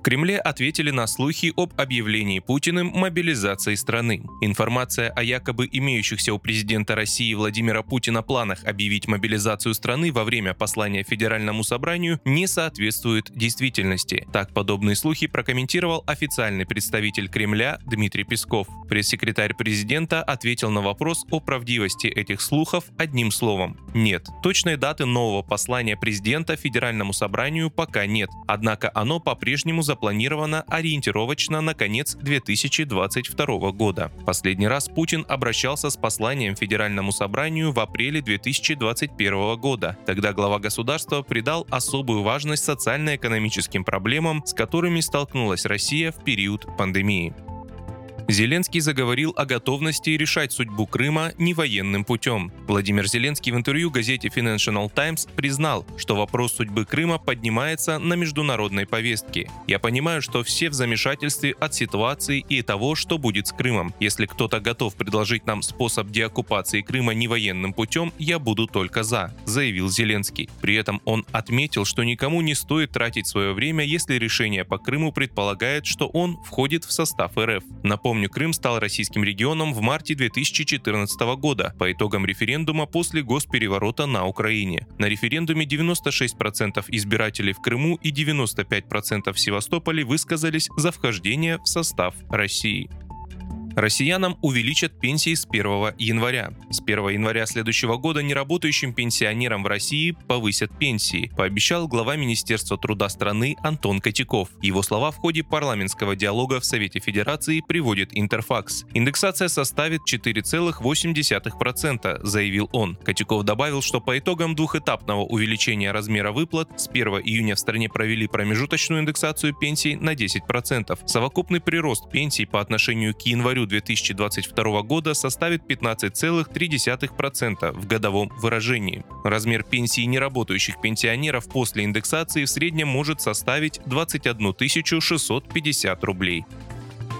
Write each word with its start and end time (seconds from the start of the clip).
В 0.00 0.02
Кремле 0.02 0.38
ответили 0.38 0.90
на 0.90 1.06
слухи 1.06 1.52
об 1.58 1.78
объявлении 1.78 2.38
Путиным 2.38 2.86
мобилизации 2.86 3.74
страны. 3.74 4.22
Информация 4.40 5.10
о 5.10 5.22
якобы 5.22 5.68
имеющихся 5.70 6.32
у 6.32 6.38
президента 6.38 6.94
России 6.94 7.34
Владимира 7.34 7.82
Путина 7.82 8.22
планах 8.22 8.64
объявить 8.64 9.08
мобилизацию 9.08 9.74
страны 9.74 10.10
во 10.10 10.24
время 10.24 10.54
послания 10.54 11.02
Федеральному 11.02 11.62
собранию 11.64 12.18
не 12.24 12.46
соответствует 12.46 13.30
действительности. 13.36 14.26
Так 14.32 14.54
подобные 14.54 14.96
слухи 14.96 15.26
прокомментировал 15.26 16.02
официальный 16.06 16.64
представитель 16.64 17.28
Кремля 17.28 17.78
Дмитрий 17.84 18.24
Песков. 18.24 18.68
Пресс-секретарь 18.88 19.52
президента 19.52 20.22
ответил 20.22 20.70
на 20.70 20.80
вопрос 20.80 21.26
о 21.30 21.40
правдивости 21.40 22.06
этих 22.06 22.40
слухов 22.40 22.84
одним 22.96 23.30
словом– 23.30 23.76
нет. 23.94 24.28
Точной 24.42 24.78
даты 24.78 25.04
нового 25.04 25.42
послания 25.42 25.98
президента 25.98 26.56
Федеральному 26.56 27.12
собранию 27.12 27.70
пока 27.70 28.06
нет, 28.06 28.30
однако 28.48 28.90
оно 28.94 29.20
по-прежнему 29.20 29.82
запланировано 29.90 30.62
ориентировочно 30.68 31.60
на 31.60 31.74
конец 31.74 32.14
2022 32.14 33.72
года. 33.72 34.12
Последний 34.24 34.68
раз 34.68 34.88
Путин 34.88 35.26
обращался 35.28 35.90
с 35.90 35.96
посланием 35.96 36.54
Федеральному 36.54 37.10
собранию 37.10 37.72
в 37.72 37.80
апреле 37.80 38.22
2021 38.22 39.56
года. 39.56 39.98
Тогда 40.06 40.32
глава 40.32 40.60
государства 40.60 41.22
придал 41.22 41.66
особую 41.70 42.22
важность 42.22 42.62
социально-экономическим 42.62 43.82
проблемам, 43.82 44.46
с 44.46 44.54
которыми 44.54 45.00
столкнулась 45.00 45.64
Россия 45.64 46.12
в 46.12 46.22
период 46.22 46.68
пандемии. 46.78 47.34
Зеленский 48.30 48.78
заговорил 48.78 49.34
о 49.36 49.44
готовности 49.44 50.10
решать 50.10 50.52
судьбу 50.52 50.86
Крыма 50.86 51.32
не 51.36 51.52
военным 51.52 52.04
путем. 52.04 52.52
Владимир 52.68 53.08
Зеленский 53.08 53.50
в 53.50 53.56
интервью 53.56 53.90
газете 53.90 54.28
Financial 54.28 54.88
Times 54.94 55.26
признал, 55.34 55.84
что 55.96 56.14
вопрос 56.14 56.52
судьбы 56.52 56.84
Крыма 56.84 57.18
поднимается 57.18 57.98
на 57.98 58.14
международной 58.14 58.86
повестке. 58.86 59.50
«Я 59.66 59.80
понимаю, 59.80 60.22
что 60.22 60.44
все 60.44 60.70
в 60.70 60.74
замешательстве 60.74 61.56
от 61.58 61.74
ситуации 61.74 62.44
и 62.48 62.62
того, 62.62 62.94
что 62.94 63.18
будет 63.18 63.48
с 63.48 63.52
Крымом. 63.52 63.92
Если 63.98 64.26
кто-то 64.26 64.60
готов 64.60 64.94
предложить 64.94 65.46
нам 65.46 65.62
способ 65.62 66.08
деоккупации 66.10 66.82
Крыма 66.82 67.14
не 67.14 67.26
военным 67.26 67.72
путем, 67.72 68.12
я 68.18 68.38
буду 68.38 68.68
только 68.68 69.02
за»,— 69.02 69.34
заявил 69.44 69.88
Зеленский. 69.88 70.48
При 70.60 70.76
этом 70.76 71.02
он 71.04 71.26
отметил, 71.32 71.84
что 71.84 72.04
никому 72.04 72.42
не 72.42 72.54
стоит 72.54 72.92
тратить 72.92 73.26
свое 73.26 73.54
время, 73.54 73.84
если 73.84 74.14
решение 74.14 74.64
по 74.64 74.78
Крыму 74.78 75.10
предполагает, 75.10 75.84
что 75.84 76.06
он 76.06 76.40
входит 76.44 76.84
в 76.84 76.92
состав 76.92 77.36
РФ. 77.36 77.64
Напомню, 77.82 78.19
Напомню, 78.20 78.34
Крым 78.34 78.52
стал 78.52 78.78
российским 78.78 79.24
регионом 79.24 79.72
в 79.72 79.80
марте 79.80 80.14
2014 80.14 81.20
года 81.38 81.74
по 81.78 81.90
итогам 81.90 82.26
референдума 82.26 82.84
после 82.84 83.22
госпереворота 83.22 84.04
на 84.04 84.26
Украине. 84.26 84.86
На 84.98 85.06
референдуме 85.06 85.64
96% 85.64 86.84
избирателей 86.88 87.54
в 87.54 87.62
Крыму 87.62 87.98
и 88.02 88.12
95% 88.12 89.32
в 89.32 89.40
Севастополе 89.40 90.04
высказались 90.04 90.68
за 90.76 90.92
вхождение 90.92 91.56
в 91.56 91.66
состав 91.66 92.14
России. 92.28 92.90
Россиянам 93.76 94.36
увеличат 94.42 94.98
пенсии 94.98 95.34
с 95.34 95.46
1 95.46 95.94
января. 95.98 96.52
С 96.70 96.80
1 96.80 97.08
января 97.08 97.46
следующего 97.46 97.96
года 97.96 98.22
неработающим 98.22 98.92
пенсионерам 98.92 99.62
в 99.62 99.66
России 99.66 100.16
повысят 100.26 100.76
пенсии, 100.78 101.30
пообещал 101.36 101.88
глава 101.88 102.16
Министерства 102.16 102.76
труда 102.76 103.08
страны 103.08 103.56
Антон 103.62 104.00
Котяков. 104.00 104.48
Его 104.60 104.82
слова 104.82 105.10
в 105.10 105.16
ходе 105.16 105.42
парламентского 105.42 106.16
диалога 106.16 106.60
в 106.60 106.64
Совете 106.64 107.00
Федерации 107.00 107.62
приводит 107.66 108.10
Интерфакс. 108.12 108.84
Индексация 108.94 109.48
составит 109.48 110.02
4,8%, 110.12 112.24
заявил 112.24 112.68
он. 112.72 112.96
Котяков 112.96 113.44
добавил, 113.44 113.82
что 113.82 114.00
по 114.00 114.18
итогам 114.18 114.54
двухэтапного 114.54 115.22
увеличения 115.22 115.92
размера 115.92 116.32
выплат 116.32 116.80
с 116.80 116.88
1 116.88 117.08
июня 117.24 117.54
в 117.54 117.58
стране 117.58 117.88
провели 117.88 118.26
промежуточную 118.26 119.02
индексацию 119.02 119.54
пенсий 119.54 119.96
на 119.96 120.14
10%. 120.14 120.98
Совокупный 121.06 121.60
прирост 121.60 122.10
пенсий 122.10 122.46
по 122.46 122.60
отношению 122.60 123.14
к 123.14 123.22
январю 123.22 123.59
январю 123.60 123.66
2022 123.66 124.82
года 124.82 125.14
составит 125.14 125.62
15,3% 125.62 127.72
в 127.72 127.86
годовом 127.86 128.30
выражении. 128.40 129.04
Размер 129.24 129.62
пенсии 129.62 130.02
неработающих 130.02 130.80
пенсионеров 130.80 131.48
после 131.48 131.84
индексации 131.84 132.44
в 132.44 132.50
среднем 132.50 132.88
может 132.88 133.20
составить 133.20 133.80
21 133.86 134.54
650 135.00 136.04
рублей. 136.04 136.44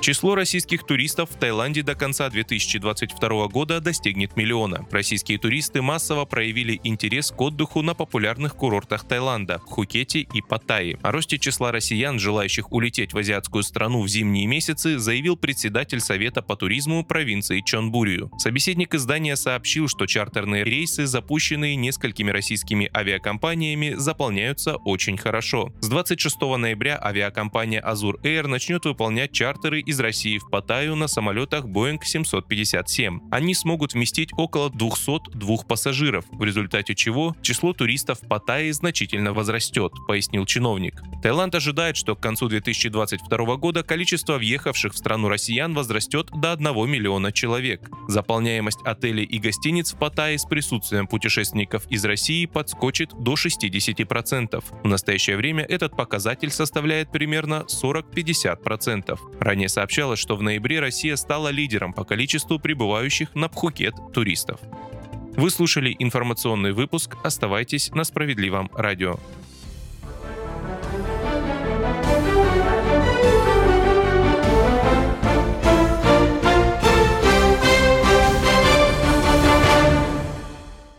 Число 0.00 0.34
российских 0.34 0.84
туристов 0.84 1.28
в 1.30 1.38
Таиланде 1.38 1.82
до 1.82 1.94
конца 1.94 2.30
2022 2.30 3.48
года 3.48 3.80
достигнет 3.82 4.34
миллиона. 4.34 4.86
Российские 4.90 5.38
туристы 5.38 5.82
массово 5.82 6.24
проявили 6.24 6.80
интерес 6.84 7.30
к 7.30 7.38
отдыху 7.38 7.82
на 7.82 7.92
популярных 7.92 8.56
курортах 8.56 9.06
Таиланда– 9.06 9.58
Пхукете 9.66 10.20
и 10.20 10.40
Паттайи. 10.40 10.98
О 11.02 11.12
росте 11.12 11.38
числа 11.38 11.70
россиян, 11.70 12.18
желающих 12.18 12.72
улететь 12.72 13.12
в 13.12 13.18
азиатскую 13.18 13.62
страну 13.62 14.00
в 14.00 14.08
зимние 14.08 14.46
месяцы, 14.46 14.98
заявил 14.98 15.36
председатель 15.36 16.00
Совета 16.00 16.40
по 16.40 16.56
туризму 16.56 17.04
провинции 17.04 17.60
Чонбурию. 17.60 18.30
Собеседник 18.38 18.94
издания 18.94 19.36
сообщил, 19.36 19.86
что 19.86 20.06
чартерные 20.06 20.64
рейсы, 20.64 21.04
запущенные 21.04 21.76
несколькими 21.76 22.30
российскими 22.30 22.90
авиакомпаниями, 22.96 23.96
заполняются 23.98 24.76
очень 24.76 25.18
хорошо. 25.18 25.74
С 25.80 25.90
26 25.90 26.40
ноября 26.56 26.98
авиакомпания 27.04 27.86
Azur 27.86 28.14
Air 28.22 28.46
начнет 28.46 28.86
выполнять 28.86 29.32
чартеры 29.32 29.84
из 29.90 30.00
России 30.00 30.38
в 30.38 30.48
Паттайю 30.48 30.94
на 30.94 31.08
самолетах 31.08 31.66
Boeing 31.66 31.98
757. 32.02 33.20
Они 33.30 33.54
смогут 33.54 33.92
вместить 33.92 34.30
около 34.36 34.70
202 34.70 35.56
пассажиров, 35.68 36.24
в 36.30 36.42
результате 36.44 36.94
чего 36.94 37.36
число 37.42 37.72
туристов 37.72 38.22
в 38.22 38.28
Паттайе 38.28 38.72
значительно 38.72 39.32
возрастет, 39.32 39.92
пояснил 40.06 40.46
чиновник. 40.46 41.02
Таиланд 41.22 41.54
ожидает, 41.54 41.96
что 41.96 42.14
к 42.16 42.20
концу 42.20 42.48
2022 42.48 43.56
года 43.56 43.82
количество 43.82 44.38
въехавших 44.38 44.94
в 44.94 44.96
страну 44.96 45.28
россиян 45.28 45.74
возрастет 45.74 46.28
до 46.32 46.52
1 46.52 46.88
миллиона 46.88 47.32
человек. 47.32 47.88
Заполняемость 48.08 48.80
отелей 48.84 49.24
и 49.24 49.38
гостиниц 49.38 49.92
в 49.92 49.98
Паттайе 49.98 50.38
с 50.38 50.44
присутствием 50.44 51.06
путешественников 51.06 51.86
из 51.90 52.04
России 52.04 52.46
подскочит 52.46 53.10
до 53.18 53.34
60%. 53.34 54.64
В 54.84 54.86
настоящее 54.86 55.36
время 55.36 55.64
этот 55.64 55.96
показатель 55.96 56.50
составляет 56.50 57.10
примерно 57.10 57.64
40-50%. 57.68 59.18
Ранее 59.40 59.68
сообщалось, 59.80 60.20
что 60.20 60.36
в 60.36 60.42
ноябре 60.42 60.78
Россия 60.78 61.16
стала 61.16 61.48
лидером 61.48 61.94
по 61.94 62.04
количеству 62.04 62.58
прибывающих 62.58 63.34
на 63.34 63.48
Пхукет 63.48 63.94
туристов. 64.12 64.60
Вы 65.38 65.48
слушали 65.48 65.96
информационный 65.98 66.72
выпуск. 66.72 67.16
Оставайтесь 67.24 67.90
на 67.92 68.04
справедливом 68.04 68.70
радио. 68.74 69.18